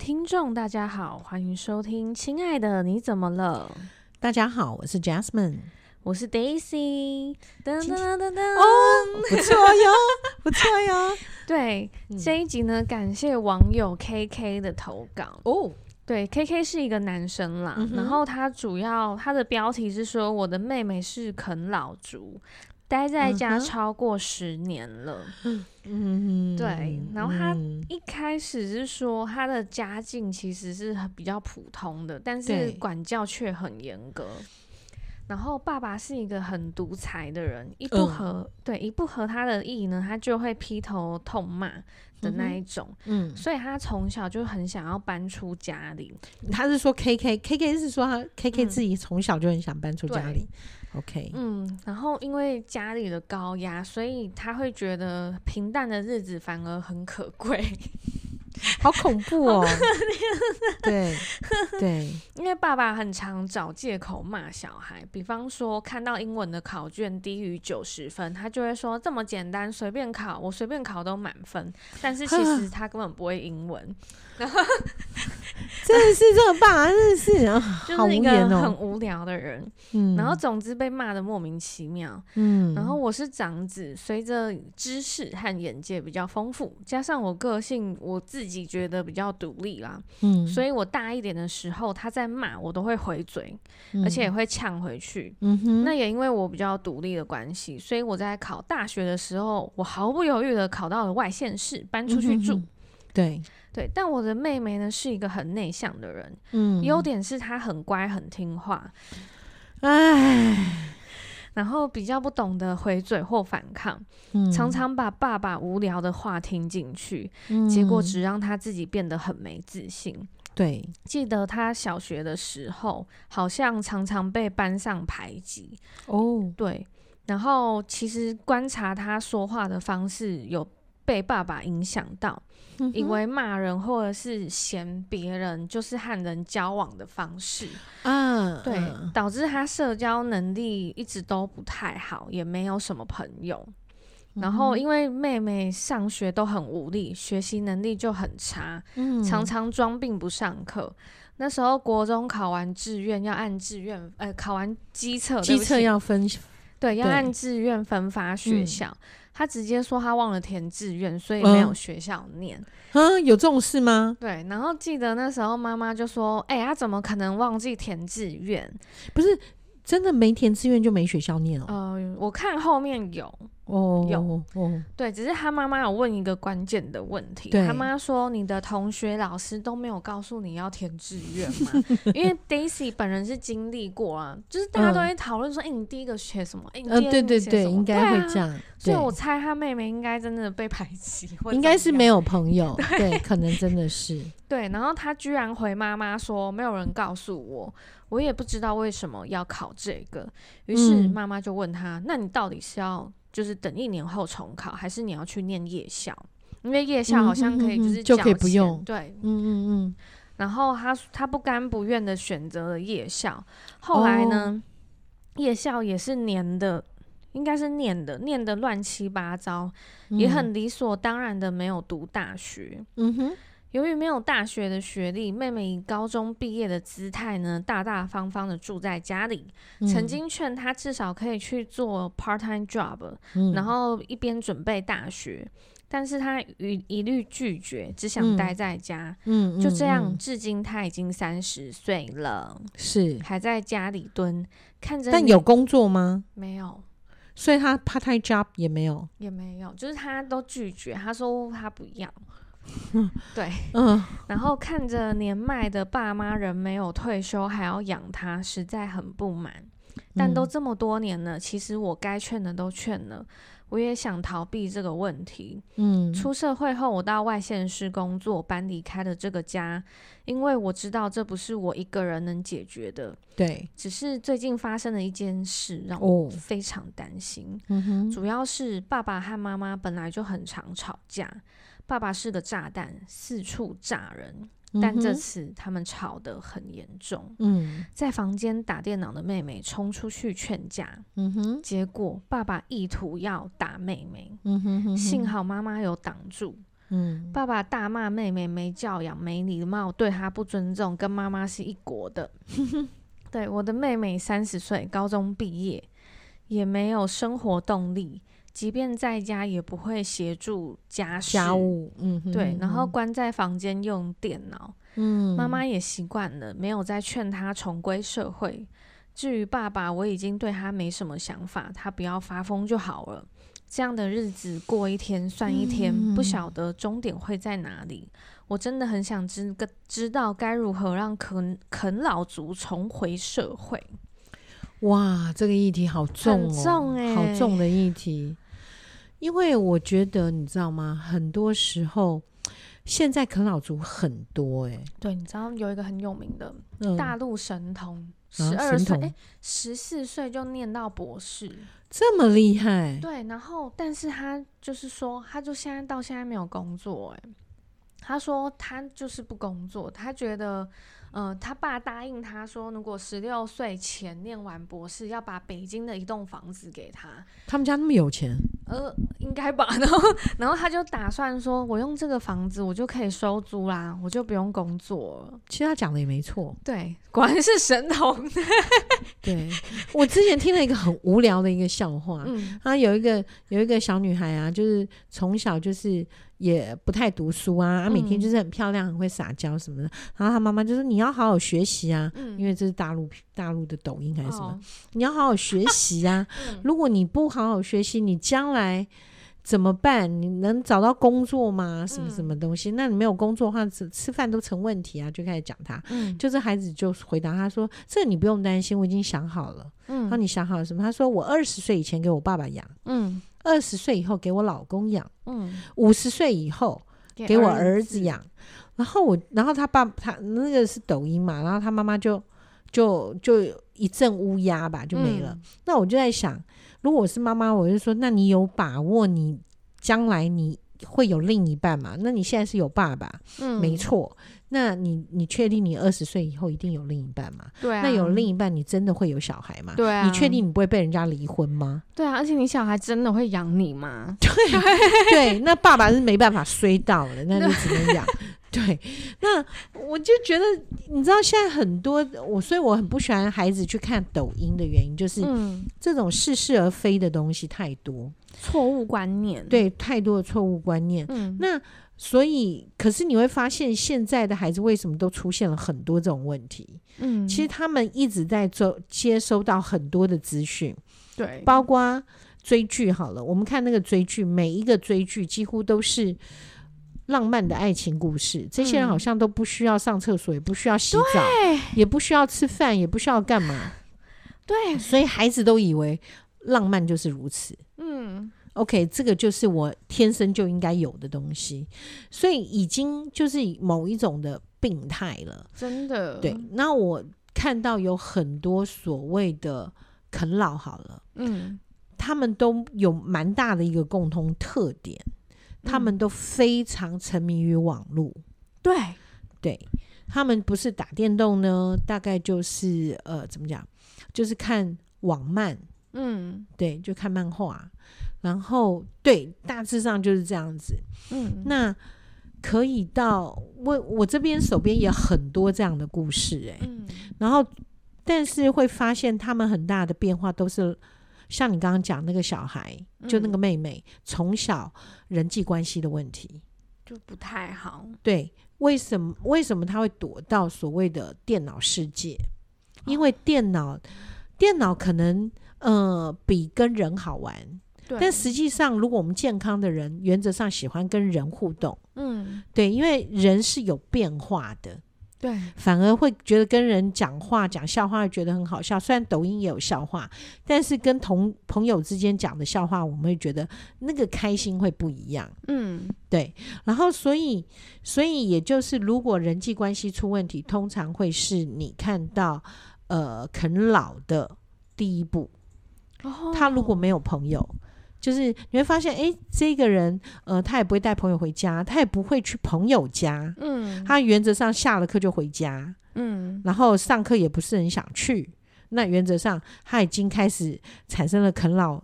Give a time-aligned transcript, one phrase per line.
[0.00, 3.70] 听众，大家好，欢迎收听《亲爱的你怎么了》。
[4.18, 5.58] 大家好，我是 Jasmine，
[6.02, 7.36] 我是 Daisy。
[7.62, 8.64] 噔噔噔噔噔，哦，
[9.28, 9.92] 不错哟，
[10.42, 11.10] 不错哟。
[11.46, 15.70] 对、嗯、这一集呢，感谢网友 KK 的投稿哦。
[16.06, 22.40] 对，KK 是一个男生啦，嗯、然后他主要他的标题是说，我的妹妹是啃老族。
[22.90, 27.00] 待在家超过十年了，嗯嗯，对。
[27.14, 27.54] 然后他
[27.88, 34.26] 一开始是说他的家境其实是比较普通的，但是管教却很严格。
[35.28, 41.72] 然后爸爸是一个很独裁的人，一不合、嗯、对一不合他的意呢，他就会劈头痛骂
[42.20, 42.92] 的那一种。
[43.04, 46.12] 嗯，所以他从小就很想要搬出家里。
[46.50, 50.48] 他是说 K K K K 是说他 K K 自己从小就很想搬出家里。
[50.94, 57.64] OK，嗯，然后因为家里的高压，所以他会觉得平淡的日子反而很可贵，
[58.80, 59.66] 好恐怖哦！
[60.82, 61.16] 对
[61.78, 71.72] 对， 因为爸爸很常找借口骂小孩，比方说看到英文的考卷低于九十分，他就会说这么简单，随便考，我随便考都满分。
[72.00, 73.94] 但是其实他根本不会英文。
[75.84, 79.70] 真的是这爸爸，真的是啊， 就是一个很无聊的人。
[79.92, 82.22] 嗯，然后总之被骂的莫名其妙。
[82.36, 90.02] 嗯，然后我是长子，随着知识和眼界比较丰富，加上我个性，我自己觉得比较独立啦。
[90.22, 93.56] 嗯，所以我大一点的时候，他在骂我都会回嘴，
[94.04, 95.34] 而且也会呛回去。
[95.40, 102.60] 嗯哼，那也因为我比较独立的关系，所以我在考大学的时候，我毫不犹豫的考到了外县市，搬出去住。
[103.14, 103.40] 对。
[103.72, 108.92] 对，但我的妹妹呢是一个很内向的人，嗯，优点是她很乖很听话，
[109.82, 110.56] 唉，
[111.54, 114.00] 然后比较不懂得回嘴或反抗，
[114.32, 120.16] 嗯，常常把爸爸无聊的话听进去，嗯，结果只让他自己变得很没自信。
[120.54, 126.86] 对，记得他小学的时候，好像常常被班上排挤哦，对，
[127.26, 130.66] 然后其实观察他说话的方式有
[131.10, 132.40] 被爸爸影响到。
[132.94, 137.68] 以为骂人或者是嫌别人就是和人交往的方式，
[138.04, 138.80] 嗯，对，
[139.12, 143.66] 导致他社交能力一直都不太好，也没有什么朋友。
[144.34, 148.82] 然后因为妹妹上学都很无力，学习能力就很差，
[149.28, 150.90] 常常装病不上课。
[151.36, 156.26] 那时候国中考完志愿要按志愿，呃，考完基测，基测要分，
[156.78, 158.90] 对，要按志愿分发学校。
[159.32, 162.62] 他直接说他忘了填志愿，所以没有学校念。
[162.92, 164.16] 嗯，有这种事吗？
[164.20, 168.68] 对，然后记得那时候妈妈就说：“哎、欸，他怎么可能忘记填志愿？
[169.14, 169.38] 不是
[169.84, 173.32] 真的没填志愿就没学校念哦。”呃，我看后面有。
[173.70, 174.20] 哦，有
[174.54, 177.50] 哦，对，只是他妈妈有问一个关键的问题。
[177.50, 181.72] 他妈说：“你的同学、老师都没有告诉你要填志愿吗？”
[182.14, 186.64] 因为 Daisy 本人是经历过啊，就是大家都会讨论说：“哎、嗯欸，你第一个学什么？
[186.74, 188.48] 哎、欸，你第二个学什么？”对对对，应该会这样。
[188.48, 192.74] 啊、所以我猜他妹妹应该真的被排挤，应该是没有朋友。
[192.76, 194.20] 对，对，可能真的是。
[194.48, 197.72] 对，然后他居然回妈妈说：“没有人告诉我，
[198.08, 200.28] 我也不知道为什么要考这个。”
[200.66, 206.16] 于是妈妈就问他：“那你到底是要？”就是等一年后重考，还是你要去念夜校？
[206.62, 208.82] 因为夜校好像可以，就是就可以不用。
[208.84, 209.94] 对，嗯嗯嗯。
[210.36, 213.42] 然后他他不甘不愿的选择了夜校。
[213.80, 214.62] 后来呢，哦、
[215.36, 216.84] 夜校也是念的，
[217.32, 219.70] 应该是念的，念的乱七八糟，
[220.08, 222.84] 嗯、也很理所当然的没有读大学。
[222.96, 223.36] 嗯哼。
[223.72, 229.46] 由于没有大学的学历，妹妹以高中毕业的姿态呢，大大方方的住在家里。
[229.78, 232.98] 嗯、曾经劝她至少可以去做 part time job，、
[233.34, 235.48] 嗯、然后一边准备大学，
[235.88, 239.16] 但是她一一律拒绝，只想待在家。
[239.26, 244.44] 嗯，就这样，嗯、至今她已经三十岁了，是还在家里蹲
[244.80, 245.12] 看着。
[245.12, 246.24] 但有工作吗？
[246.34, 246.82] 没有，
[247.36, 250.94] 所以她 part time job 也没有，也没有，就是她都拒绝。
[250.94, 252.12] 她说她不要。
[252.92, 259.52] 嗯， 对，嗯，然后看着年迈的爸妈人没有退休还要养他，实在很不满。
[260.14, 263.24] 但都这么多年了，其实我该劝的都劝了，
[263.68, 265.62] 我也想逃避这个问题。
[265.76, 269.82] 嗯，出社会后，我到外县市工作，搬离开了这个家，
[270.24, 273.16] 因为我知道这不是我一个人能解决的。
[273.36, 277.60] 对，只是最近发生了一件事，让我非常担心。
[277.68, 281.30] 嗯哼，主要是爸爸和妈妈本来就很常吵架。
[281.90, 284.48] 爸爸是个炸弹，四处炸人。
[284.80, 287.34] 但这次他们吵得很严重。
[287.40, 290.96] 嗯，在房间打电脑的妹妹冲出去劝架。
[291.16, 294.30] 嗯哼，结果爸爸意图要打妹妹。
[294.44, 296.56] 嗯哼，哼，哼，幸好妈妈有挡住。
[296.90, 302.30] 嗯，爸爸大骂妹妹没教养、没礼貌，对她不尊重，跟妈妈是一国的。
[303.32, 305.82] 对，我的妹妹三十岁，高中毕业，
[306.46, 308.22] 也没有生活动力，
[308.52, 311.92] 即便在家也不会协助家事家务。
[311.98, 314.74] 嗯哼，对，然后关在房间用电脑。
[314.96, 318.66] 嗯，妈妈也习惯了，没有再劝他重归社会。
[319.14, 323.24] 至于爸爸，我已经对他没什么想法，他不要发疯就好了。
[323.68, 328.08] 这样的日子过一天算一天，嗯、不晓得终点会在哪里。
[328.48, 333.80] 我真的很想知个知道该如何让啃啃老族重回社会。
[334.80, 338.36] 哇，这个议题好重哦，重欸、好重的议题。
[339.20, 340.94] 因为我觉得你知道吗？
[340.94, 342.20] 很多时候。
[342.86, 346.52] 现在啃老族很多哎、欸，对，你知道有一个很有名的
[346.96, 351.56] 大陆神童，十二岁哎，十四岁就念到博士，
[351.88, 352.98] 这么厉害。
[353.00, 357.30] 对，然后但是他就是说，他就现在到现在没有工作哎、欸，
[358.00, 360.68] 他说他就是不工作，他觉得。
[361.12, 367.08] 嗯、呃，他爸答应他说，如果十六岁前念完博士，要把北京的一栋房子给他。
[367.46, 368.36] 他们家那么有钱？
[368.66, 369.66] 呃，应该吧。
[369.80, 369.98] 然后，
[370.38, 375.40] 然后他就打算说，我用这个房子，我就可以收租啦，我就不用工作了。
[375.48, 376.54] 其实他讲的也没错。
[376.64, 378.16] 对，果然是神童。
[379.20, 379.50] 对，
[379.92, 382.22] 我之前听了一个很无聊的一个笑话。
[382.26, 386.06] 嗯，他有一个有一个小女孩啊，就是从小就是。
[386.40, 389.88] 也不太读书啊，啊，每天就是很漂亮，很会撒娇什么的。
[389.88, 394.46] 嗯、然后他妈妈就说：“你要好好学习啊，嗯、因为这是大陆大陆的抖音还是什么？
[394.46, 394.58] 哦、
[394.92, 396.26] 你要好好学习啊！
[396.48, 398.86] 嗯、如果你不好好学习，你将来
[399.44, 400.10] 怎么办？
[400.22, 401.86] 你能找到工作吗？
[401.86, 402.70] 什么什么东西？
[402.70, 410.82] 嗯、那你没有工作的话，吃吃饭都成问题啊！”就开始讲他，嗯、就这孩子就回答他说：“这你不用担心，我已经想好了。”嗯，然后你想好了什么？
[410.82, 413.20] 他说：“我二十岁以前给我爸爸养。”嗯。
[413.42, 416.80] 二十岁以后给我老公养，嗯，五十岁以后
[417.14, 418.00] 给我儿子。
[418.00, 418.22] 养，
[418.76, 422.22] 然后我，然后他爸他那个是抖音嘛，然后他妈妈就
[422.70, 423.40] 就就
[423.74, 425.32] 一阵乌鸦吧，就没了。
[425.32, 426.42] 嗯、那我就在想，
[426.82, 429.38] 如果我是妈妈，我就说，那你有把握你
[429.80, 431.96] 将来你会有另一半嘛？
[431.98, 433.10] 那你现在是有爸爸，
[433.40, 434.16] 嗯，没错。
[434.52, 437.44] 那你你确定你二十岁以后一定有另一半吗？
[437.60, 437.82] 对啊。
[437.82, 439.74] 那有另一半，你真的会有小孩吗？
[439.76, 440.04] 对啊。
[440.04, 441.82] 你确定你不会被人家离婚吗？
[441.94, 442.16] 对啊。
[442.16, 444.16] 而且你小孩真的会养你吗？
[444.20, 444.30] 对
[445.10, 445.38] 对。
[445.40, 448.04] 那爸爸是没办法衰到的，那就只能养。
[448.50, 448.80] 对。
[449.20, 449.44] 那
[449.90, 450.44] 我就觉得，
[450.90, 455.22] 你知道现在很多我，所以我很不喜欢孩子去看抖音的原因，就是
[455.80, 458.10] 这种似是而非的东西太多，
[458.40, 459.44] 错误观念。
[459.48, 461.04] 对，太多的错误观念。
[461.08, 461.36] 嗯。
[461.40, 461.60] 那。
[462.02, 466.80] 所以，可是你会发现，现在的孩子为什么都出现了很多这种问题？
[466.96, 470.74] 嗯，其实他们一直在做接收到很多的资讯，
[471.14, 472.02] 对，包括
[472.42, 476.16] 追剧好了，我们看那个追剧，每一个追剧几乎都是
[477.10, 478.48] 浪漫的爱情故事。
[478.50, 481.22] 这些人好像都不需要上厕所，也不需要洗澡，
[481.76, 483.72] 也不需要吃饭，也不需要干嘛。
[484.46, 486.00] 对，所以孩子都以为
[486.40, 487.56] 浪漫就是如此。
[487.76, 488.30] 嗯。
[488.54, 491.66] OK，这个就是我天生就应该有的东西，
[492.10, 496.18] 所以已经就是某一种的病态了，真的。
[496.18, 497.02] 对，那我
[497.32, 499.72] 看到有很多所谓的
[500.10, 501.60] 啃老，好了，嗯，
[501.96, 505.00] 他们都有蛮大的一个共同特点，
[505.62, 508.12] 他们都非常沉迷于网络。
[508.62, 508.74] 对，
[509.40, 509.58] 对，
[510.06, 513.66] 他们不是打电动呢，大概就是呃，怎么讲，
[514.12, 515.58] 就是看网漫，
[515.92, 517.70] 嗯，对，就看漫画。
[518.20, 520.78] 然后，对，大致上就是这样子。
[521.10, 521.74] 嗯，那
[522.42, 526.60] 可以到我我这边手边也很多这样的故事诶、欸。
[526.62, 526.86] 嗯，
[527.18, 527.42] 然后，
[528.04, 530.76] 但是会发现他们很大的变化都是
[531.30, 532.76] 像你刚刚讲那个小孩，
[533.08, 534.70] 就那个妹妹，嗯、从小
[535.08, 536.42] 人际关系的问题
[536.84, 537.86] 就不太好。
[538.02, 542.18] 对，为什么为什么他会躲到所谓的电脑世界？
[542.84, 543.78] 因为电脑
[544.36, 547.34] 电脑可能呃比跟人好玩。
[547.98, 554.80] 但实际上，如果我们健康的人，原则上喜欢跟人互动，嗯，对，因为人是有变化的，
[555.20, 558.80] 对，反而会觉得跟人讲话讲笑话会觉得很好笑。
[558.80, 560.10] 虽然抖音也有笑话，
[560.46, 563.46] 但是跟同朋友之间讲的笑话，我们会觉得
[563.80, 566.34] 那个开心会不一样，嗯，对。
[566.64, 567.44] 然后，所以，
[567.82, 572.42] 所以也就是，如果人际关系出问题，通常会是你看到
[572.86, 574.30] 呃啃老的
[574.74, 575.28] 第一步。
[576.02, 577.46] 哦，他如果没有朋友。
[578.00, 588.30] 就是你会发现，哎，这个人，呃，他也不会带朋友回家，他也不会去朋友家，嗯，他原则上下了课就回家，嗯，然后上课也不是很想去，
[588.70, 591.82] 那原则上他已经开始产生了啃老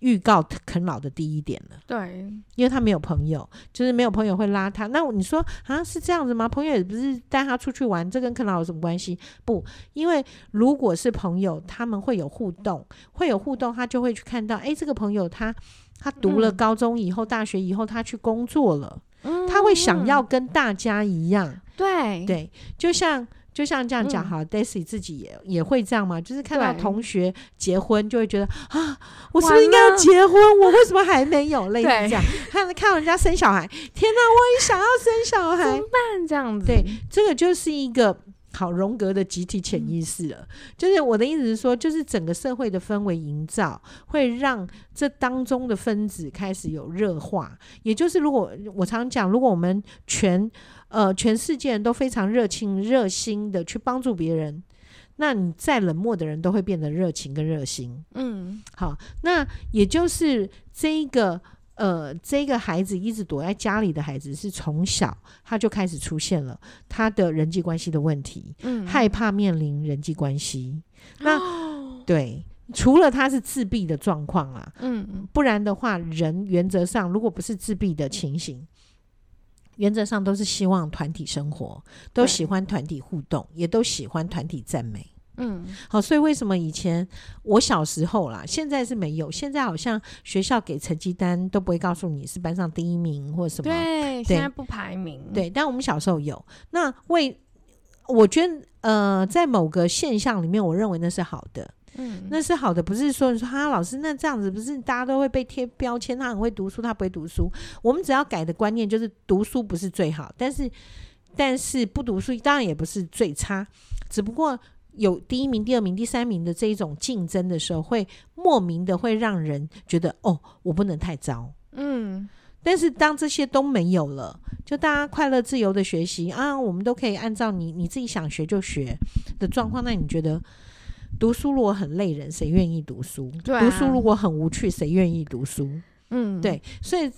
[0.00, 1.76] 预告啃老的第一点了。
[1.86, 4.86] 对，因为他没有朋友，就是没有朋友会拉他。
[4.88, 6.48] 那你说啊，是这样子吗？
[6.48, 9.18] 朋友也不是带他出去玩，这跟啃老有什么关系？
[9.44, 15.54] 不，因为如果是朋友，他们会有互动，会有互动，他就会去看到，哎，这个朋友他
[15.98, 21.60] 他读了高中以后，嗯、大学以后，他去工作了，嗯、他会想要跟大家一样。
[21.76, 23.26] 对对，就像。
[23.56, 26.20] 就像这样讲好，嗯，Daisy 自己也也会这样嘛？
[26.20, 28.98] 就是看到同学结婚，就会觉得啊，
[29.32, 30.34] 我是不是应该要结婚？
[30.60, 31.70] 我为什么还没有？
[31.70, 36.26] 类似这样，看看到人家生小孩，天哪，我也想要生小孩，怎么办？
[36.28, 38.14] 这样子，对，这个就是一个
[38.52, 40.36] 好荣格的集体潜意识了。
[40.40, 47.56] 嗯，就是我的意思是说，就是整个社会的氛围营造，会让这当中的分子开始有热化。
[47.84, 50.50] 也就是，如果我常讲，如果我们全
[50.88, 54.62] 呃，全世界人都非常热情、热心的去帮助别人，
[55.16, 58.04] 那你再冷漠的人都会变得热情跟热心。
[58.14, 61.40] 嗯，好，那也就是这一个
[61.74, 70.80] 呃，这个孩子一直躲在家里的孩子，是从小他就开始出现了他的人际关系的问题，嗯，害怕面临人际关系。
[71.18, 78.66] 那、哦、对，除了他是自闭的状况啦，嗯，不然的话，人原则上如果不是自闭的情形。
[79.76, 85.06] 原则上都是希望团体生活，都喜欢团体互动，也都喜欢团体赞美。
[85.38, 87.06] 嗯，好，所以为什么以前
[87.42, 93.70] 我小时候啦，现在是没有，现在好像学校给成绩单都不会告诉你是班上第一名或什么。
[93.70, 95.22] 对，现在不排名。
[95.34, 96.42] 对，但我们小时候有。
[96.70, 97.38] 那为
[98.08, 101.70] 我觉得，呃，在某个现象里面，我认为那是好的。
[101.98, 107.50] 嗯，那是好的，不是说你说哈老师，那这样子不是大家都会被贴标签，他很会读书，他不会读书。
[107.82, 110.70] 我们只要改的观念就是读书不是最好，但是
[111.34, 113.66] 但是不读书当然也不是最差，
[114.10, 114.58] 只不过
[114.92, 121.50] 有第一名、第二名、第三名的这一种竞争的时候，会莫名的会让人觉得哦，我不能太糟。
[121.72, 122.28] 嗯，
[122.62, 128.96] 但是当这些都没有了，就大家快乐自由的学习啊，我们都可以按照你你自己想学就学
[129.38, 130.42] 的状况，那你觉得？
[131.18, 133.32] 读书如果很累人，谁愿意读书？
[133.42, 133.60] 对啊。
[133.60, 135.68] 读书如果很无趣，谁愿意读书？
[136.10, 137.10] 嗯，对，所以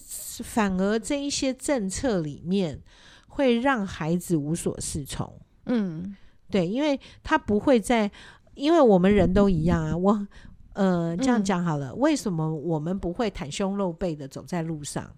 [0.43, 2.81] 反而这一些政策里面
[3.26, 5.31] 会让孩子无所适从。
[5.67, 6.17] 嗯，
[6.50, 8.11] 对，因为他不会在，
[8.55, 9.97] 因为我们人都一样啊。
[9.97, 10.26] 我
[10.73, 15.11] 呃这样讲好了，嗯，为什么我们不会袒胸露背的走在路上？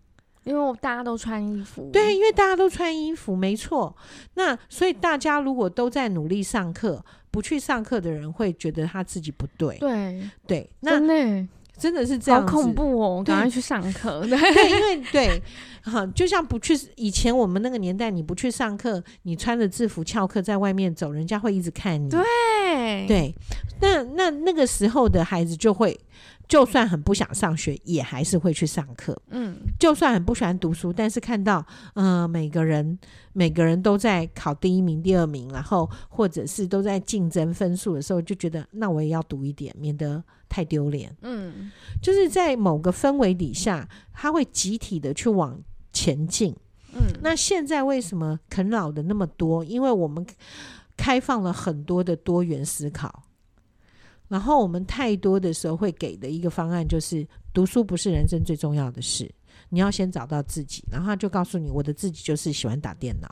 [0.45, 1.91] 因为大家都穿衣服。
[1.93, 3.95] 对，因为大家都穿衣服，没错。
[4.35, 7.05] 那所以大家如果都在努力上课。
[7.33, 13.23] 不去上课的人会觉得他自己不对，对对，那真的真的是这样，好恐怖哦！
[13.25, 15.43] 赶快去上课，对， 对，因为对，
[15.85, 23.33] 哈，就像不去以前我们那个年代，你不去上课，你穿着制服翘课在外面走，人家会一直看你，对对，
[23.81, 25.97] 那那那个时候的孩子就会。
[26.51, 29.17] 就算很不想上学，也还是会去上课。
[29.29, 31.65] 嗯，就算很不喜欢读书，但是看到，
[31.95, 32.99] 呃，每个人
[33.33, 41.17] 每个人都在考第一名、第二名，然后或者是都在竞争分数的时候，就觉得那我也要读一点，免得太丢脸。
[41.23, 41.71] 嗯，
[42.03, 45.57] 就是在某个氛围底下，他会集体的去往
[45.93, 46.53] 前进。
[46.95, 49.65] 嗯，那现在为什么啃老的那么多？
[49.65, 50.27] 因为我们
[50.97, 53.23] 开放了很多的多元思考。
[54.31, 59.29] 然后我们太多的时候会给的一个方案就是，读书不是人生最重要的事，
[59.69, 63.29] 你要先找到自己，然后他就告诉你，我的自己就是喜欢打电脑，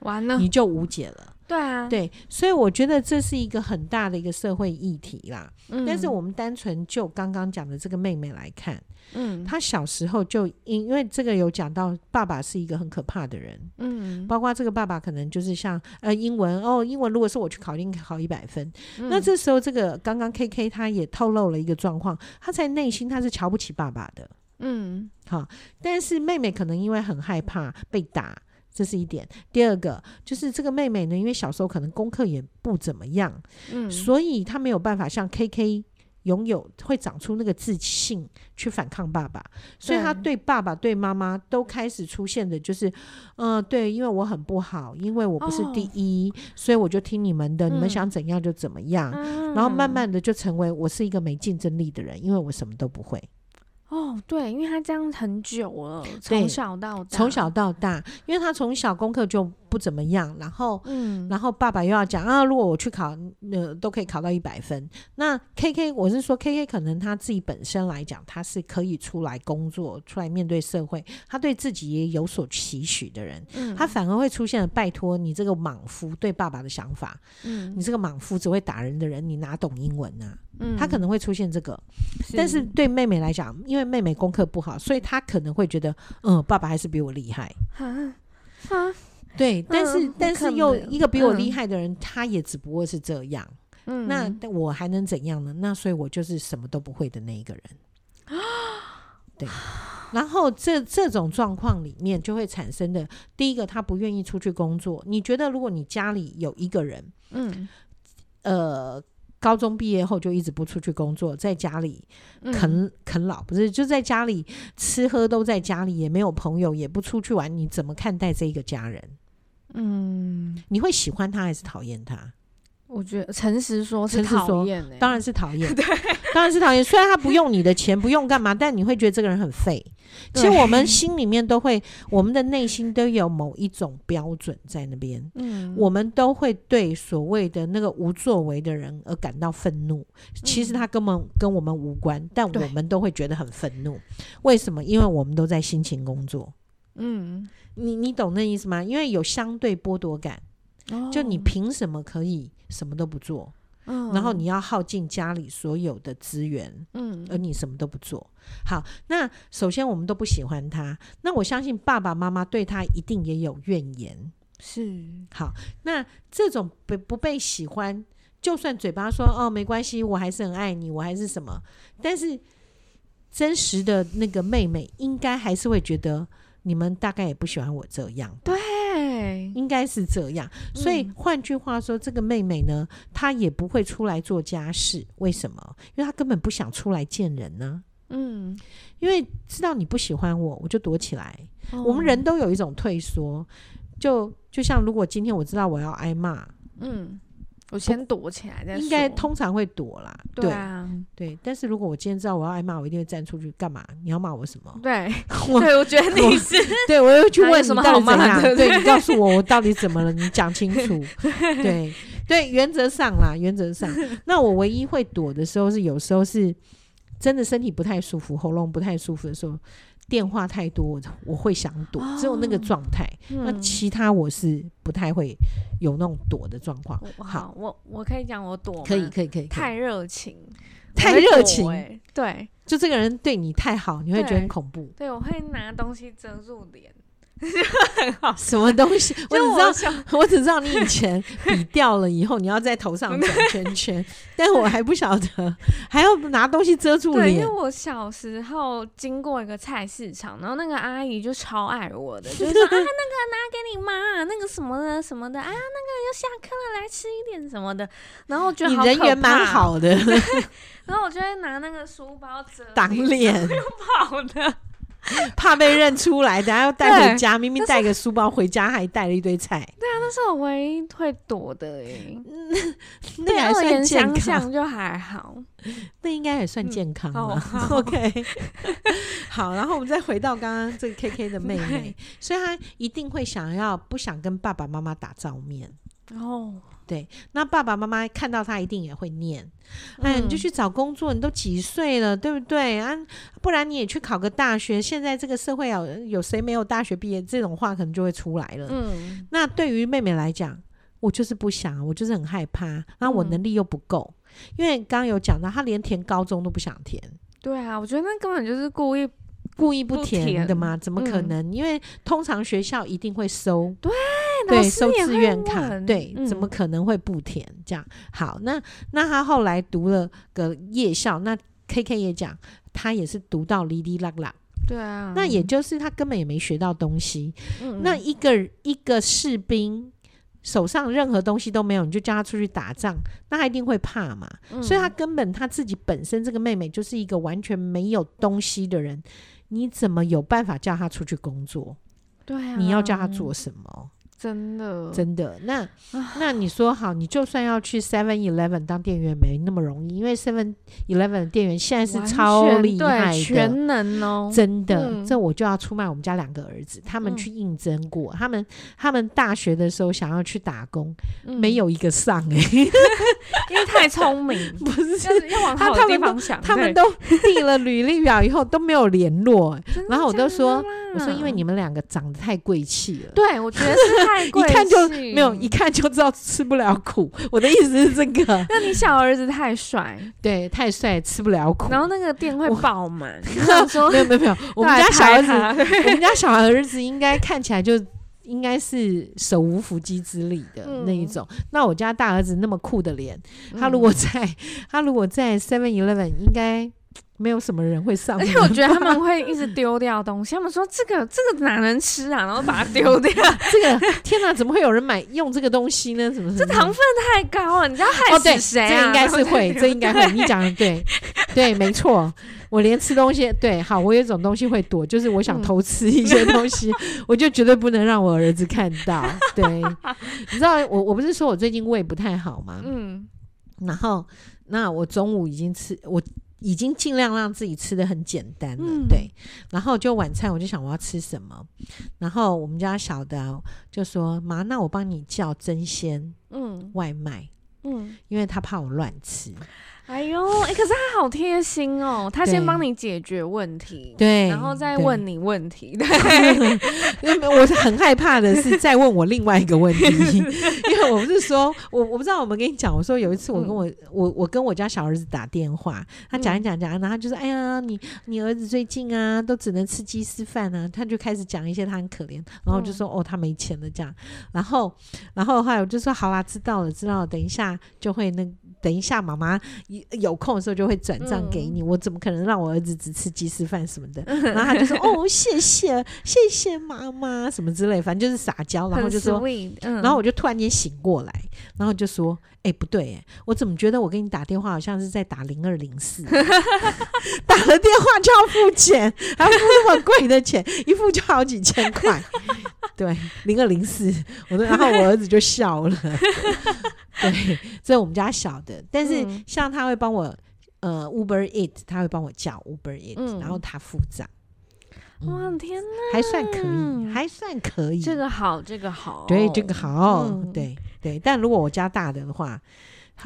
[0.00, 1.34] 完了你就无解了。
[1.52, 5.52] 对啊，对，所以我觉得这是一个很大的一个社会议题啦。
[5.68, 8.82] 嗯，但是我们单纯就刚刚讲的这个妹妹来看。
[9.12, 19.10] 嗯，她小时候就因因为这个有讲到爸爸是一个很可怕的人，嗯，包括这个爸爸可能就是像呃英文哦，英文如果是我去考，一定考一百分，嗯。
[19.10, 24.30] 那这时候这个刚刚 K K 他也透露了一个状况，他在内心他是瞧不起爸爸的，
[24.60, 25.46] 嗯，好，
[25.82, 28.40] 但是妹妹可能因为很害怕被打，
[28.72, 29.28] 这是一点。
[29.52, 35.84] 第二个就是这个妹妹呢，因为小时候可能功课也不怎么样，嗯，所以她没有办法像 K K。
[36.24, 38.24] 拥有会长出那个自信
[38.56, 39.44] 去反抗爸爸，
[39.80, 42.86] 所以她对爸爸对妈妈都开始出现的就是，
[43.38, 53.20] 嗯、呃，对，因为我很不好，因为我不是第一，哦、所以我就听你们的，嗯、你们想怎样就怎么样，嗯，然后慢慢的就成为我是一个没竞争力的人，因为我什么都不会。
[53.92, 63.14] 哦，对，因为他这样很久了，从小到大，从小到大，因为他从小功课就不怎么样，然后，嗯，然后爸爸又要讲啊，如果我去考，
[63.50, 64.88] 呃都可以考到一百分。
[65.16, 80.38] 那 K K 我是说 K K 可能他自己本身来讲，他是可以出来工作，出来面对社会，他对自己也有所期许的人，嗯、他反而会出现了拜托你这个莽夫对爸爸的想法，嗯，你这个莽夫只会打人的人，你哪懂英文啊？
[80.60, 81.78] 嗯，他可能会出现这个，
[82.26, 87.54] 是但是对妹妹来讲，因为妹妹功课不好，所以她可能会觉得，嗯，爸爸还是比我厉害。
[87.76, 87.86] 啊
[88.68, 88.94] 啊，
[89.36, 93.46] 对，但是、嗯、但是又一个比我厉害的人，嗯、他也只不过是这样。
[93.86, 95.52] 嗯，那我还能怎样呢？
[95.54, 97.62] 那所以我就是什么都不会的那一个人。
[99.36, 99.48] 对，
[100.12, 105.02] 然后这这种状况里面就会产生的第一个，他不愿意出去工作。
[105.06, 107.68] 你觉得，如果你家里有一个人，嗯，
[108.42, 109.02] 呃。
[109.42, 112.04] 高中毕业后就一直不出去工作，在家里
[112.52, 114.46] 啃啃老，不是就在家里
[114.76, 119.02] 吃喝都在家里，也没有朋友，也不出去玩，你怎么看待这一个家人？
[119.74, 122.32] 嗯，你会喜欢他还是讨厌他？
[122.86, 125.84] 我觉得诚实说是讨厌、欸，当然是讨厌， 对，
[126.32, 126.82] 当然是讨厌。
[126.82, 129.84] 虽然他不用你的钱，不用干嘛，但你会觉得这个人很废。
[130.34, 135.30] 其实我们心里面都会，我们的内心都有某一种标准在那边。
[135.34, 140.06] 嗯，我们都会对所谓的那个无作为的人而感到愤怒。
[140.44, 143.98] 其实他根本跟我们无关，但我们都会觉得很愤怒。
[144.42, 144.84] 为什么？
[144.84, 146.52] 因为我们都在辛勤工作。
[146.96, 148.82] 嗯，你你懂那意思吗？
[148.82, 150.40] 因为有相对剥夺感。
[151.12, 153.54] 就你凭什么可以什么都不做？
[153.86, 158.30] 嗯，然后你要耗尽家里所有的资源，嗯，而你什么都不做。
[158.64, 164.32] 好，那首先我们都不喜欢他，那我相信爸爸妈妈对他一定也有怨言。
[164.58, 168.04] 是，好，那这种不不被喜欢，
[168.40, 171.62] 就算嘴巴说哦没关系，我还是很爱你，我还是什么，
[172.00, 172.38] 但是
[173.30, 176.26] 真实的那个妹妹应该还是会觉得。
[176.64, 178.56] 你们大概也不喜欢我这样，对，
[179.54, 180.48] 应该是这样。
[180.74, 185.06] 所以换句话说，这个妹妹呢，她也不会出来做家事。
[185.16, 185.76] 为什么？
[185.94, 187.82] 因为她根本不想出来见人呢。
[188.08, 188.58] 嗯，
[188.98, 191.38] 因为知道你不喜欢我，我就躲起来。
[191.84, 193.46] 我们人都有一种退缩，
[193.98, 196.46] 就就像如果今天我知道我要挨骂，
[196.80, 197.18] 嗯。
[197.72, 200.14] 我先躲起来再说，应该通常会躲啦。
[200.34, 200.86] 对啊，
[201.16, 201.38] 对。
[201.42, 203.82] 但是如果我今天知道我要挨骂，我一定会站出去干嘛？
[204.04, 204.70] 你要骂我什么？
[204.84, 205.10] 对，
[205.58, 206.54] 对，我觉得你是，
[206.86, 208.42] 对我又去问什么到底怎样？
[208.54, 210.12] 对， 你告诉我我到底怎么了？
[210.12, 211.02] 你讲清楚。
[211.62, 211.90] 对
[212.28, 213.90] 对，原则上啦，原则上，
[214.26, 216.54] 那我唯一会躲的时候是有时候是
[217.18, 219.58] 真的身体不太舒服，喉咙不太舒服的时候。
[220.12, 223.02] 电话太多，我会想躲，只有那个状态。
[223.30, 225.34] 哦、那其他我是不太会
[225.80, 227.02] 有那种躲的状况。
[227.16, 229.46] 好，我我可以讲我躲，可以可以可以。
[229.46, 230.36] 太热情，
[230.94, 234.92] 太热情，对，就这个人对你太好，你会觉得很恐怖。
[234.94, 236.94] 对我会拿东西遮住脸。
[237.96, 239.14] 很好，什么东西？
[239.30, 244.04] 我只知道， 我只知道你以前 笔掉了以后，你要在头上转圈圈，
[244.36, 245.56] 但我还不晓得
[245.90, 247.24] 还要拿东西遮住脸。
[247.24, 257.88] 对，因为我小时候经过一个菜市场，然后那个阿姨就超爱我的，就是说啊，那个拿给你妈，那个什么的什么的，啊，那个要下课了，来吃一点什么的。
[258.26, 259.88] 然后我觉得你人缘蛮好的，
[260.86, 264.54] 然后我就会拿那个书包遮挡脸，又跑的。
[265.36, 267.36] 怕被认出来，等下要带回家。
[267.38, 269.58] 明明带个书包回家，还带了一堆菜。
[269.78, 272.16] 对啊，那是我唯一会躲的哎。
[273.18, 275.36] 那还算健康，就还好。
[276.02, 277.42] 那应该也算健康了。
[277.70, 278.24] OK，
[279.28, 285.72] 好，然后我们再回到刚刚这个 KK 的妹妹，所以她一定会想要不想跟爸爸妈妈打照面
[286.14, 286.54] 哦。
[286.84, 289.48] 对，那爸爸妈妈看到他一定也会念，
[290.02, 292.90] 哎，你就去找工作，你都几岁了，对不对啊？
[293.40, 294.82] 不然你也去考个大学。
[294.82, 297.22] 现在这个社会啊，有谁没有大学毕业？
[297.22, 298.66] 这种话可能就会出来了。
[298.70, 300.60] 嗯，那对于妹妹来讲，
[301.00, 304.12] 我就是不想，我就是很害怕，那我能力又不够，
[304.58, 307.00] 因为刚刚有讲到，她连填高中都不想填。
[307.40, 309.08] 对啊，我觉得那根本就是故意。
[309.56, 310.76] 故意不填的吗？
[310.76, 311.50] 怎么可能？
[311.50, 313.92] 嗯、因为通常学校一定会收，对
[314.48, 317.46] 对，收志愿卡，对，嗯、怎么可能会不填？
[317.64, 318.60] 这样好，那
[318.92, 321.36] 那他后来读了个夜校，那
[321.68, 322.36] K K 也讲，
[322.72, 324.34] 他也是读到哩哩啦啦，
[324.66, 327.32] 对啊，那也就是他根本也没学到东西。
[327.62, 329.92] 嗯、那一个一个士兵
[330.42, 332.96] 手上任何东西都没有，你就叫他出去打仗，
[333.30, 334.28] 那他一定会怕嘛。
[334.50, 339.00] 嗯、所以他根本他自己本身这个妹妹就是一个完全没有东西的人。
[339.52, 341.76] 你怎么有办法叫他出去工作？
[342.24, 343.90] 对啊，你要叫他做什么？
[344.22, 345.36] 真的，真的。
[345.42, 345.68] 那
[346.20, 350.54] 那你说好，你就算要去 Seven Eleven 当店员，没那么容易，因为 Seven
[350.86, 354.88] Eleven 的店员现在是超厉害的，全能哦，真的。
[354.88, 358.46] 嗯、这我就要出卖我们家两个儿子，他们去应征过，嗯、他们
[358.78, 360.94] 他们大学的时候想要去打工，
[361.26, 362.58] 嗯、没有一个上哎、欸，
[363.50, 366.82] 因为太聪明， 不是要往好的地方想，他们都
[367.24, 369.58] 递了履历表以后都没有联络，
[369.88, 374.42] 然后我都说，我说因为你们两个长得太贵气了，对我觉得是太贵。
[374.42, 377.10] 一看就没有，一看就知道吃不了苦。
[377.30, 378.24] 我的意思是这个。
[378.48, 381.70] 那你小儿子太帅，对，太帅吃不了苦。
[381.70, 383.20] 然后那个店会爆满。
[383.92, 385.32] 没有没有没有，我们家小儿子，
[385.84, 387.72] 我们家小儿子应该看起来就
[388.22, 391.26] 应该是手无缚鸡之力的那一种。
[391.50, 393.18] 那我家大儿子那么酷的脸，
[393.58, 394.28] 他如果在
[394.70, 396.70] 他如果在 Seven Eleven 应该。
[397.18, 400.34] 没有什么人会上，而且我觉得他们会 一直丢掉东西。
[400.34, 402.26] 他们说这个这个哪能吃啊？
[402.26, 403.12] 然后把它丢掉。
[403.52, 406.10] 这个天哪，怎么会有人买用这个东西呢？
[406.10, 406.76] 怎么这糖分
[407.14, 407.68] 太高了？
[407.68, 408.68] 你知道害死谁啊？
[408.68, 410.12] 这应该是会， 这应该会。
[410.12, 410.84] 你讲的对，
[411.34, 412.12] 对，没错。
[412.50, 416.70] 我连吃东西，对，好，我有一种东西会躲，就是我想偷吃一些东西，
[417.06, 419.02] 我就绝对不能让我儿子看到。
[419.34, 422.60] 对，你知道我我不是说我最近胃不太好吗？
[422.62, 423.06] 嗯，
[423.60, 424.04] 然后
[424.48, 426.02] 那我中午已经吃我。
[426.42, 429.10] 已经尽量让自己吃的很简单了，嗯、对。
[429.50, 431.46] 然后就晚餐，我就想我要吃什么。
[431.98, 437.28] 然后我们家小的就说：“妈，那我帮你叫真鲜，嗯，外卖，
[437.64, 439.34] 嗯，因为他怕我乱吃。”
[439.86, 445.86] 哎呦，哎、欸，可是他好贴心哦，他先帮你解决问题，对，然后再问你问题，对。
[447.02, 449.84] 因为我是很害怕的是再问我另外一个问题，
[450.18, 463.68] 因为我不是说我我不知道我们跟你讲，我说有一次我跟我、嗯、我我跟我家小儿子打电话，他讲一讲讲，然后就说，哎呀，你你儿子最近啊都只能吃鸡丝饭啊，他就开始讲一些他很可怜，然后我就说、嗯、哦他没钱了。
[463.68, 463.92] 这样，
[464.32, 464.72] 然后
[465.14, 468.26] 然后后来我就说好啦，知道了知道了，等一下就会那。
[468.62, 469.38] 等一下，妈妈
[469.90, 471.60] 有空的时候就会转账给你。
[471.60, 474.02] 嗯、我怎么可能让我儿子只吃鸡丝饭什么的？
[474.32, 479.20] 然后他就说：“哦，谢谢，谢谢妈妈，什么之类，反正就是撒娇。”然后就说
[479.62, 481.12] ：“嗯、然后我就突然间醒过来，
[481.58, 486.04] 然后就说：‘哎、欸，不对，哎，我怎么觉得我给你打电话好像是在打零二零四？
[487.26, 492.02] 打了电话就要付钱，还要付那么贵的钱， 一付就好几千块。’
[492.76, 493.92] 对，零二零四，
[494.28, 495.76] 我说，然后我儿子就笑了。”
[497.10, 500.14] 对，这是我们家小的，但是像他会帮我，
[500.60, 504.08] 呃，Uber Eat，他会帮我叫 Uber Eat，嗯，然后他付账。
[505.06, 507.80] 哇天哪，还算可以，还算可以。
[507.80, 510.98] 这个好，这个好，对，这个好，对对。
[510.98, 512.40] 但如果我家大的的话。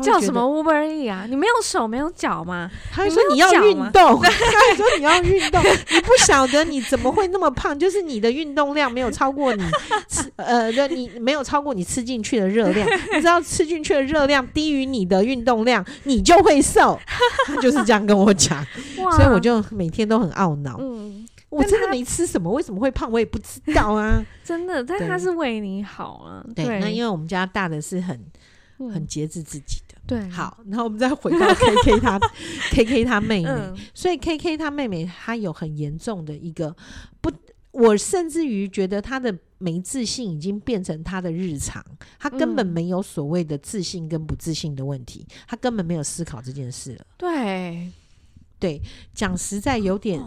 [0.03, 1.27] 叫什么 Uber 啊？
[1.29, 2.71] 你没有手没有脚吗？
[2.93, 5.63] 他会说你要运动， 他会说你要运动。
[5.63, 7.79] 你不晓得你怎么会那么胖？
[7.79, 9.63] 就是你的运动量没有超过你
[10.09, 12.87] 吃呃，你没有超过你吃进去的热量。
[13.15, 16.99] 你知道吃进去的热量低于你的运动量，你就会瘦。
[17.47, 18.65] 他就是这样跟我讲，
[19.17, 20.77] 所以我就每天都很懊恼。
[20.81, 23.11] 嗯，我真的没吃什么，为什么会胖？
[23.11, 24.23] 我也不知道啊。
[24.45, 26.45] 真的，但他是为你好啊。
[26.55, 28.19] 对，那因为我们家大的是很
[28.79, 29.81] 很节制自己。
[30.07, 32.19] 对，好，然后我们再回到 K K 他
[32.71, 36.75] ，K K 他妹妹，嗯、所以 K K 他妹妹她有很严重的一个
[37.21, 37.29] 不，
[37.73, 41.85] 我甚至于觉得她的没自信已经变成她的日常，
[42.21, 47.07] 她根本没有所谓的自信跟不自信的问题，她根本没有思考这件事了。
[47.17, 47.91] 对，
[48.61, 48.81] 对，
[49.13, 50.25] 讲实在有点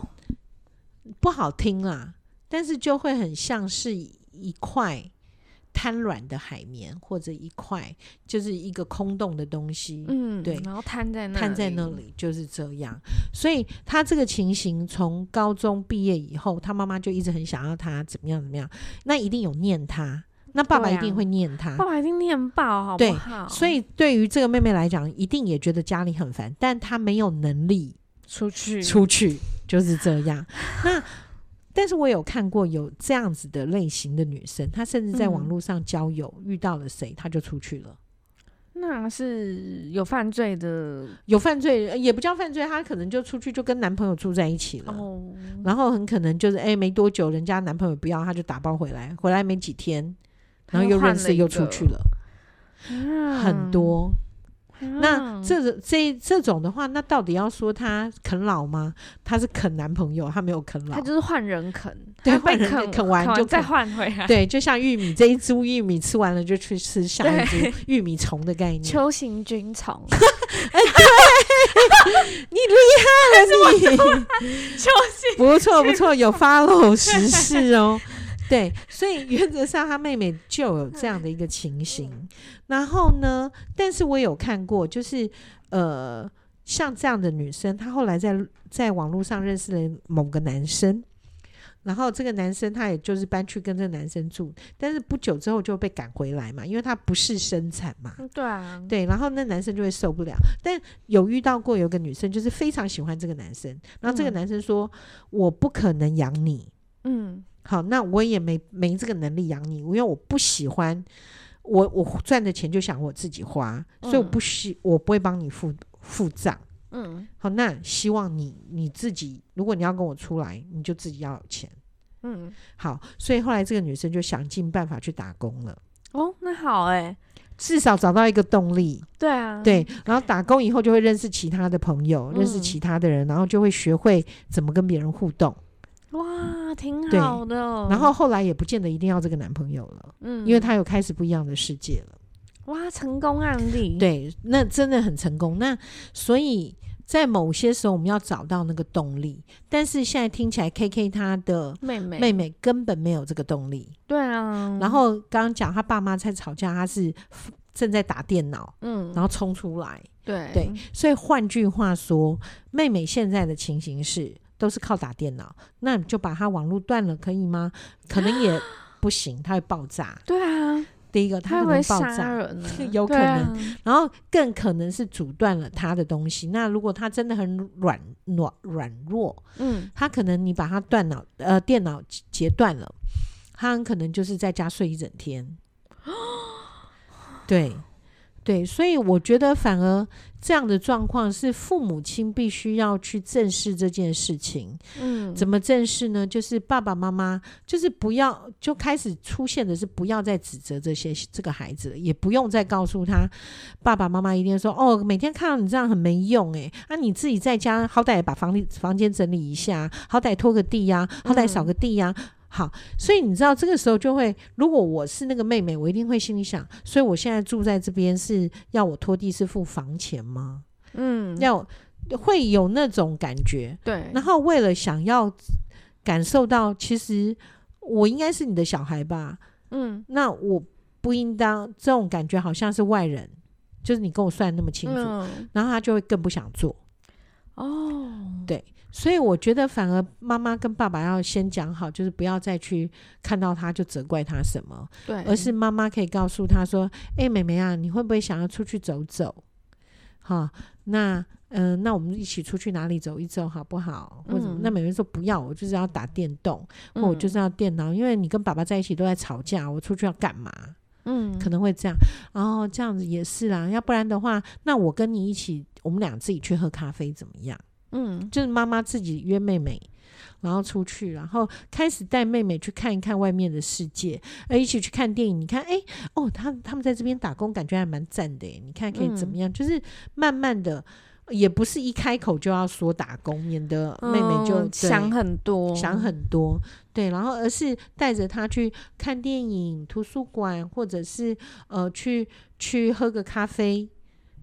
[1.21, 2.15] 不好听啦，
[2.49, 5.09] 但是就会很像是一块。
[5.79, 7.95] 瘫软的海绵，或者一块
[8.27, 12.99] 就是一个空洞的东西，嗯，对，然后瘫在那，瘫在那里就是这样。
[13.33, 18.69] 所以他这个情形，从高中毕业以后，他妈妈就一直很想要他怎么样怎么样，
[19.05, 23.47] 那一定有念他，那爸爸一定会念他，啊、爸爸一定念爆，好不好？
[23.47, 27.95] 对，所以对于这个妹妹来讲，一定也觉得家里很烦，但她没有能力
[28.27, 30.45] 出去，出去就是这样。
[30.83, 31.01] 那。
[31.79, 37.95] 但是我有看过有这样子的类型的女生，她甚至在网络上交友，嗯、遇到了谁，她就出去了。
[38.73, 44.91] 那是有犯罪的，有犯罪也不叫犯罪，她可能就出去就跟男朋友住在一起了。
[44.91, 50.13] 哦、然后很可能就是哎、欸，没多久人家男朋友不要，她就打包回来，回来没几天，
[50.71, 52.01] 然后又认识又出去了，
[52.91, 54.11] 嗯、很多。
[54.79, 58.93] 那这种这这种的话，那到底要说他啃老吗？
[59.23, 73.71] 他是啃男朋友，他没有啃老，他就是换人啃，对，换人啃，啃完就再换回来，对，就像玉米这一株玉米吃完了就去吃下一株玉米虫的概念，秋行菌虫， 哎，对，你厉害了
[74.41, 77.99] 你，秋行，不错不错，有 follow 时事哦。
[78.47, 82.27] 对，所以原则上他妹妹就有这样的一个情形。
[82.67, 85.29] 然后呢，但是我有看过，就是
[85.69, 86.29] 呃，
[86.65, 88.37] 像这样的女生，她后来在
[88.69, 91.01] 在网络上认识了某个男生。
[91.83, 98.13] 然后这个男生他也就是搬去跟这个男生住，但是不久之后就被赶回来嘛，因为他不是生产嘛。
[98.33, 100.35] 对啊，对，然后那男生就会受不了。
[100.61, 104.91] 但有遇到过有个女生，就是非常喜欢这个男生，然后这个男生说
[105.31, 106.67] ：“嗯、我不可能养你。”
[107.05, 111.05] 嗯，好，那我也没没这个能力养你，因为我不喜欢
[111.61, 116.59] 我我赚的钱就想我自己花，所以我不需我不会帮你付付账。
[116.89, 121.69] 嗯，好，那希望你你自己，如果你要跟我出来，你就自己要有钱。
[122.23, 125.79] 嗯，好，所以后来这个女生就想尽办法去打工了。
[126.13, 127.17] 哦，那好哎、欸，
[127.55, 129.05] 至少找到一个动力。
[129.19, 135.55] 对啊，对，然后打工以后就会认识其他的朋友，嗯、认识其他的人，然后就会学会怎么跟别人互动。
[136.11, 137.55] 哇，挺好的。
[137.89, 142.17] 然后后来也不见得一定要这个男朋友了，嗯，因为他有开始不一样的世界了。
[142.65, 143.97] 哇，成功案例。
[143.99, 145.57] 对，那真的很成功。
[145.59, 145.77] 那
[146.13, 146.75] 所以。
[147.09, 153.91] 在某些时候，我们要找到那个动力，但是现在听起来，K K 他的妹妹妹妹根本没有这个动力。
[154.05, 154.77] 对啊。
[154.79, 157.11] 然后刚刚讲他爸妈在吵架，他是
[157.73, 159.99] 正在打电脑，嗯，然后冲出来。
[160.23, 167.71] 对对，所以换句话说，妹妹现在的情形是都是靠打电脑，那你就把它网络断了，可以吗？
[168.07, 168.61] 可能也
[169.01, 170.21] 不行，它会爆炸。
[170.25, 170.85] 对啊。
[171.11, 172.47] 第一个，他可能爆炸，
[172.91, 176.49] 有可能，啊、然后更可能是阻断了他的东西。
[176.49, 182.93] 那如果他真的很软软软弱，嗯，他可能你把他断脑呃电脑截断了，
[183.53, 185.57] 他很可能就是在家睡一整天。
[187.47, 187.75] 对。
[188.49, 190.07] 对，所以我觉得反而
[190.41, 194.75] 这样的状况是父母亲必须要去正视这件事情。
[194.99, 196.25] 嗯，怎么正视呢？
[196.25, 203.29] 就是爸爸妈妈就是不要就开始出现的是不要再指责这些这个孩子了，也不用再告诉他
[203.83, 212.15] 爸爸妈妈一定说哦，每天看到你这样很没用诶，那、啊、你自己在家好歹把房房间整理一下，好歹拖个地呀、啊，好歹扫个地呀、啊。
[212.17, 220.63] 嗯好，所以你知道这个时候就会，如果我是那个妹妹，我一定会心里想，所以我现在住在这边是要我拖地是付房钱吗？
[220.93, 221.65] 嗯，要
[222.19, 223.77] 会有那种感觉。
[223.83, 225.31] 对，然后为了想要
[226.03, 227.37] 感受到，其实
[227.81, 229.37] 我应该是你的小孩吧？
[229.69, 230.61] 嗯，那我
[231.01, 233.29] 不应当这种感觉好像是外人，
[233.83, 236.75] 就是你跟我算那么清楚，嗯，然后他就会更不想做。
[237.53, 238.11] 哦，
[238.47, 238.65] 对。
[238.91, 242.89] 所以我觉得，反而妈妈跟爸爸要先讲好，就是不要再去
[243.21, 249.43] 看到他就责怪他什么，对，而是妈妈可以告诉他说：“哎、欸，妹妹啊，你会不会想要出去走走？
[250.19, 250.49] 好，
[250.85, 254.23] 那嗯、呃，那我们一起出去哪里走一走好不好？
[254.27, 260.51] 或者、嗯、那妹妹说不要，我就是要打电动，或我就是要电脑，嗯、因为你跟爸爸在一起都在吵架，我出去要干嘛？
[261.05, 261.95] 嗯，可能会这样。
[262.33, 267.57] 然后这样子也是啦，要不然的话，那我跟你一起，我们俩自己去喝咖啡怎么样？”
[267.91, 269.81] 嗯，就是妈妈自己约妹妹，
[270.41, 275.41] 然后出去，然后开始带妹妹去看一看外面的世界，呃，一起去看电影。
[275.41, 278.47] 你看，哎、欸，哦，他他们在这边打工，感觉还蛮赞的。
[278.47, 279.49] 你看可以怎么样？
[279.49, 279.81] 嗯、就是
[280.15, 280.83] 慢慢的，
[281.29, 286.59] 也不是一开口就要说打工，免得妹妹就、嗯、想很多，想很多。
[286.93, 291.35] 对，然后而是带着她去看电影、图书馆，或者是
[291.67, 293.89] 呃，去去喝个咖啡，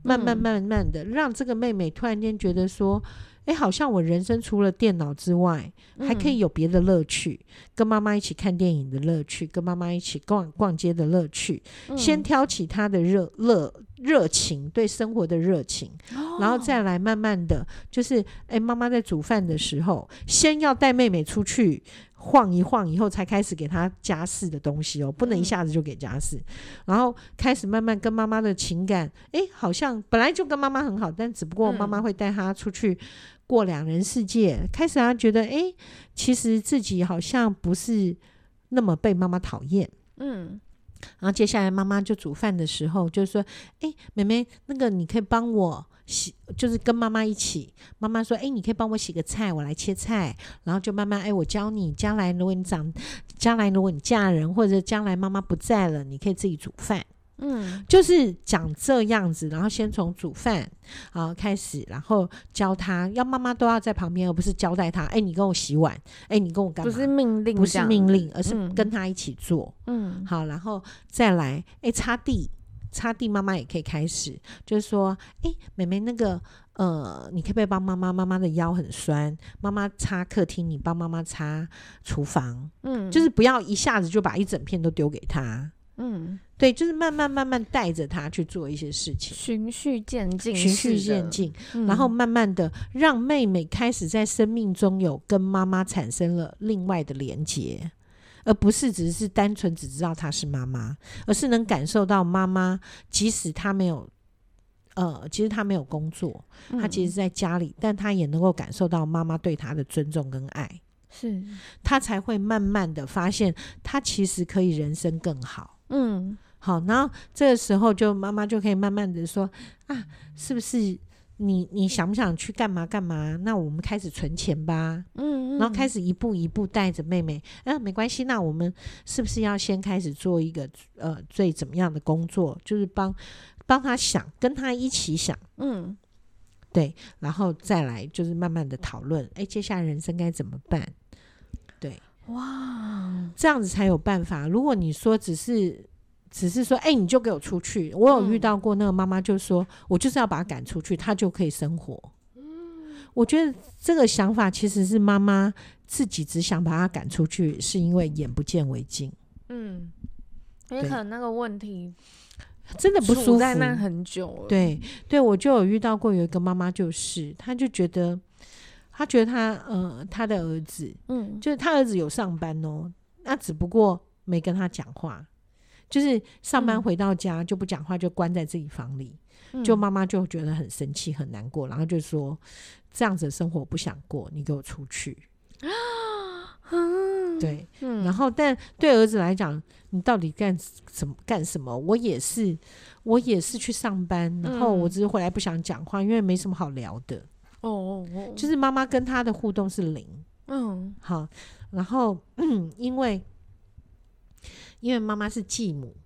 [0.02, 3.02] 慢慢慢慢的，让这个妹妹突然间觉得说。
[3.46, 11.62] 哎，好像我人生除了电脑之外，还可以有别的乐趣，嗯、跟妈妈一起看电影的乐趣，跟妈妈一起逛逛街的乐趣。
[11.88, 21.82] 嗯、先挑起他的热热热情，对生活的热情，哦、然后再来慢慢的就是，哎，妈妈在煮饭的时候，先要带妹妹出去
[22.14, 26.44] 晃一晃，以后才开始给她家事的东西哦，不能一下子就给家事，嗯、
[26.86, 32.98] 然后开始慢慢跟妈妈的情感，哎，好像本来就跟妈妈很好，但只不过妈妈会带她出去。
[33.48, 35.74] 过两人世界，开始他觉得，哎、欸，
[36.16, 38.16] 其实自己好像不是
[38.70, 40.60] 那么被妈妈讨厌，嗯。
[41.18, 43.44] 然后接下来妈妈就煮饭的时候，就说，
[43.80, 47.72] 哎、妹妹，那个你可以帮我洗，就是跟妈妈一起。
[47.98, 50.36] 妈妈说，哎、你可以帮我洗个菜，我来切菜。
[50.64, 52.92] 然后就慢慢，哎、我教你，将来如果你长，
[53.38, 57.04] 将来如果你嫁人，或者将来妈妈不在了，你可以自己煮饭。
[57.38, 60.68] 嗯，就是讲这样子，然后先从煮饭
[61.12, 65.04] 啊开始，然后教他，要妈妈都要在旁边，而不是交代他。
[65.06, 65.96] 哎，你跟我洗碗，
[66.28, 66.90] 哎，你跟我干嘛？
[66.90, 69.74] 不是命令，不是命令，而是跟他一起做。
[69.86, 72.50] 嗯，好，然后再来，哎，擦地，
[72.90, 76.40] 擦地妈妈也可以开始，就是说，哎，妹妹那个，
[76.74, 78.12] 呃，你可不可以帮妈妈？
[78.12, 81.68] 妈妈的腰很酸，妈妈擦客厅，你帮妈妈擦
[82.02, 82.70] 厨房。
[82.82, 85.70] 嗯，就是不要一下子就把一整片都丢给她。
[85.96, 97.90] 嗯，对，就是慢慢慢慢带着他去做一些事情，循序渐进，循序渐进，嗯，然后慢慢的让妹妹开始在生命中有跟妈妈产生了另外的连接。
[98.44, 102.78] 而不是只是单纯只知道她是妈妈，而是能感受到妈妈，
[103.10, 104.08] 即使她没有，
[104.94, 110.80] 呃，其实她没有工作，她其实在家里，嗯、但她也能够感受到妈妈对她的尊重跟爱，
[111.10, 111.42] 是，
[111.82, 115.75] 她才会慢慢的发现，她其实可以人生更好。
[115.88, 119.50] 嗯，好，然后这个时候就妈妈就可以慢慢的说，
[119.86, 120.98] 啊，是不是？
[121.38, 123.36] 你你想不想去干嘛干嘛？
[123.42, 125.04] 那我们开始存钱吧。
[125.16, 127.38] 嗯，嗯，然后开始一步一步带着妹妹。
[127.64, 128.24] 嗯、啊，没关系。
[128.24, 128.72] 那我们
[129.04, 132.58] 是不是要先开始做一个呃最怎么样的工作？
[132.64, 133.14] 就是帮
[133.66, 135.38] 帮他想，跟他一起想。
[135.58, 135.94] 嗯，
[136.72, 139.30] 对，然后再来就是慢慢的讨论。
[139.34, 140.88] 哎，接下来人生该怎么办？
[142.26, 144.48] 对，哇，这样子才有办法。
[144.48, 145.84] 如果你说只是。
[146.28, 147.94] 只是说，哎、欸，你就给我出去。
[147.94, 151.98] 我有遇到过那个妈妈，就说、嗯、我就是要把他赶出去，他就可以生活。
[152.34, 152.42] 嗯，
[153.14, 155.54] 我觉得这个想法其实是妈妈
[155.86, 159.10] 自己只想把他赶出去，是因为眼不见为净。
[159.48, 159.90] 嗯，
[160.70, 161.94] 也可能那个问题
[162.76, 164.46] 真的不舒服，在那很久了。
[164.46, 168.18] 对，对我就有遇到过有一个妈妈，就是她就觉得，
[168.96, 172.90] 她觉得他呃，他的儿子，嗯，就是他儿子有上班哦，
[173.24, 175.26] 那只不过没跟他讲话。
[175.90, 179.14] 就是上班回到家就不讲话，就关在自己房里，
[179.52, 182.36] 嗯、就妈妈就觉得很生气、很难过，然后就说
[182.90, 185.16] ：“这样子的生活不想过，你给我出去。
[185.60, 186.72] 啊”
[187.38, 190.58] 对，嗯、然后但对儿子来讲，你到底干
[190.90, 191.14] 什么？
[191.26, 191.76] 干什么？
[191.76, 192.58] 我也是，
[193.02, 197.22] 我也是去上班，然后我只是回来不想讲话，因为没什么好聊的。
[197.68, 200.06] 哦哦哦，就是妈妈跟他的互动是零。
[200.46, 201.28] 嗯，好，
[201.70, 203.20] 然后嗯， 因为。
[204.80, 205.96] 因为妈妈是继母。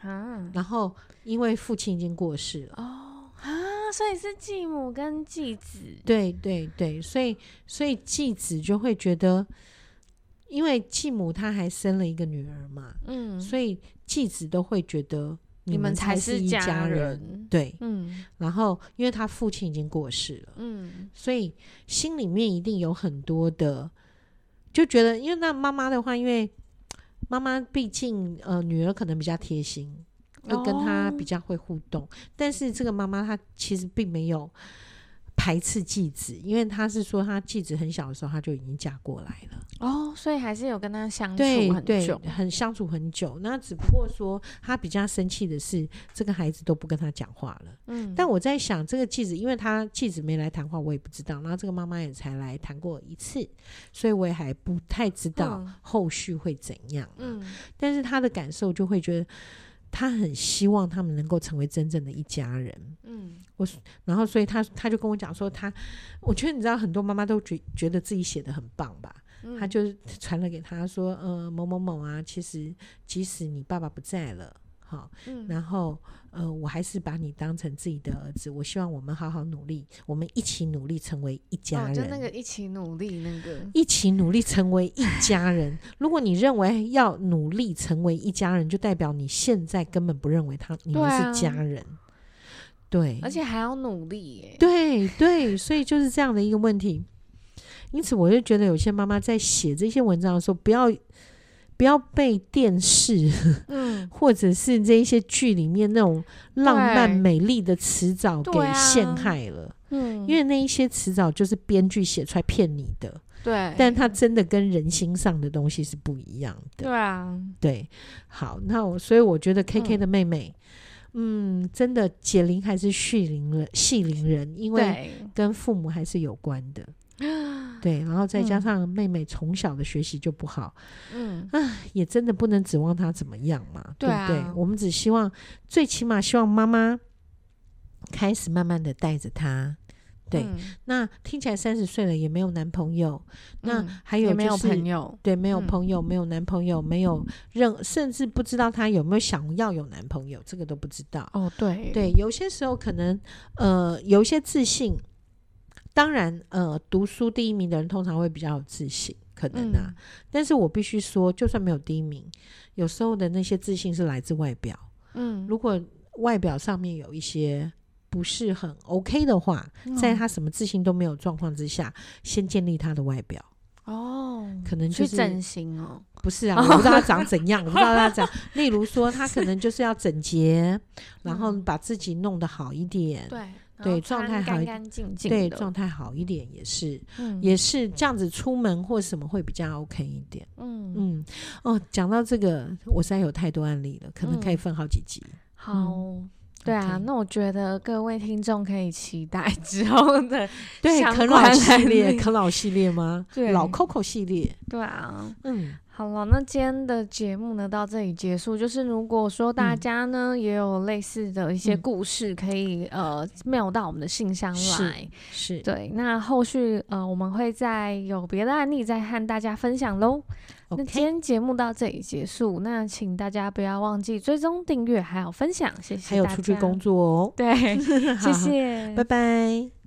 [0.00, 2.74] 啊，然后因为父亲已经过世了。
[2.78, 3.50] 哦啊，
[3.92, 9.46] 所以是继母跟继子，对对对，所以所以继子就会觉得，
[10.48, 21.54] 因为继母她还生了一个女儿嘛，嗯，所以继子都会觉得你们才是一家人，对，嗯，然后因为他父亲已经过世了，嗯，所以
[21.86, 23.90] 心里面一定有很多的，
[24.72, 26.50] 就觉得，因为那妈妈的话，因为。
[27.28, 29.94] 妈妈毕竟，呃，女儿可能比较贴心，
[30.42, 32.02] 会跟她比较会互动。
[32.02, 34.50] 哦、但是这个妈妈她其实并没有
[35.40, 39.58] 排斥继子，因为他是说他继子很小的时候，他就已经嫁过来了。
[39.78, 43.38] 哦，所以还是有跟他相处很久，很相处很久。
[43.42, 47.72] 那只不过说他比较生气的是，这个孩子都不跟他讲话了。
[47.86, 51.40] 嗯，但我在想，这个继子，因为他继子没来谈话，我也不知道。
[51.40, 53.48] 然后这个妈妈也才来谈过一次，
[53.94, 57.08] 所以我也还不太知道后续会怎样。
[57.16, 57.42] 嗯，
[57.78, 59.26] 但是他的感受就会觉得，
[59.90, 62.96] 他很希望他们能够成为真正的一家人。
[63.02, 63.66] 嗯，我
[64.04, 65.76] 然后所以他他就跟我讲说他，他
[66.20, 69.14] 我觉得你知道，很多妈妈都觉觉得自己写的很棒吧。
[69.58, 72.74] 他就传了给他说，呃，某某某啊，其实
[73.06, 74.54] 即使你爸爸不在了，
[74.90, 75.96] 好，嗯，然后
[76.32, 78.50] 呃，我还是把你当成自己的儿子。
[78.50, 81.92] 我希望我们好好努力，我们一起努力成为一家人。
[81.92, 85.78] 哦，就那个一起努力，那个一起努力成为一家人。
[85.98, 91.86] 如果你认为要努力成为一家人，就代表你现在根本不认为他你们是家人。
[92.88, 94.56] 对，而且还要努力耶。
[94.58, 97.04] 对对，所以就是这样的一个问题。
[97.92, 100.90] 因此，我就觉得有些妈妈在写这些文章的时候，不要
[101.80, 103.32] 不要被电视，
[103.68, 117.88] 嗯， 或者是这一些剧里面那种浪漫美丽的词藻给陷害了，嗯，因为那一些词藻就是编剧写出来骗你的，对，但它真的跟人心上的东西是不一样的，对啊，对，
[118.26, 120.54] 好，那我所以我觉得 KK 的妹妹，
[121.14, 126.86] 嗯，嗯，真的解铃还是系铃人，系铃人，因为跟父母还是有关的。
[127.80, 130.74] 对，然后再加上妹妹从小的学习就不好，
[131.14, 134.44] 嗯，啊，也真的不能指望她怎么样嘛，对，不对？
[134.54, 135.30] 我们只希望，
[135.68, 136.98] 最起码希望妈妈
[138.10, 139.76] 开始慢慢的带着她。
[140.30, 143.20] 对，嗯、那听起来三十岁了也没有男朋友，
[143.62, 151.28] 嗯、那还有、就是、没有朋友，对，没有朋友，嗯、没有男朋友，没有任，甚至不知道她有没有想要有男朋友，这个都不知道。
[151.32, 153.20] 哦，对，对，有些时候可能，
[153.56, 154.96] 呃，有一些自信。
[155.92, 159.86] 当然，呃，读书第一名的人通常会比较有自信，可能啊。
[159.88, 159.94] 嗯、
[160.30, 162.24] 但是我必须说，就算没有第一名，
[162.74, 164.78] 有时候的那些自信是来自外表。
[165.14, 165.80] 嗯，如果
[166.18, 167.70] 外表上面有一些
[168.08, 173.44] 不是很 OK 的话，嗯、在他什么自信都没有状况之下，先建立他的外表。
[173.84, 176.00] 哦，可能就是整形哦？
[176.22, 178.28] 不是啊， 我不知道他长怎样，我不知道他长。
[178.52, 180.78] 例如说，他可能就是要整洁，
[181.22, 183.26] 然后把自己弄得好一点。
[183.28, 183.40] 对。
[183.82, 184.58] 对，状态好，
[185.22, 190.46] 对，状态好一点也是，嗯、也是这样子出门或什么会比较 OK 一点。
[190.56, 191.24] 嗯嗯，
[191.62, 195.22] 哦，讲到这个，我实在有太多案例了，可能可以分好几集。
[195.26, 196.30] 嗯、好，嗯、
[196.64, 200.48] 对啊，okay、那我觉得各位听众可以期待之后的
[200.80, 203.26] 对啃老系列，啃老系列吗？
[203.34, 204.54] 对，老 Coco 系列。
[204.68, 205.74] 对啊，嗯。
[206.00, 208.56] 好了，那今天的节目呢，到这里结束。
[208.56, 214.58] 就是如果说大家呢、嗯、也有类似的一些故事，可以、嗯、呃 mail 到我们的信箱来，
[215.30, 215.92] 是，是对。
[215.94, 220.22] 那后续呃我们会再有别的案例再和大家分享喽。
[220.70, 226.08] 那今天节目到这里结束，那请大家不要忘记追踪、订阅还有分享，谢谢。
[226.08, 227.54] 还有出去工作哦，对，
[228.18, 229.79] 谢谢， 拜拜。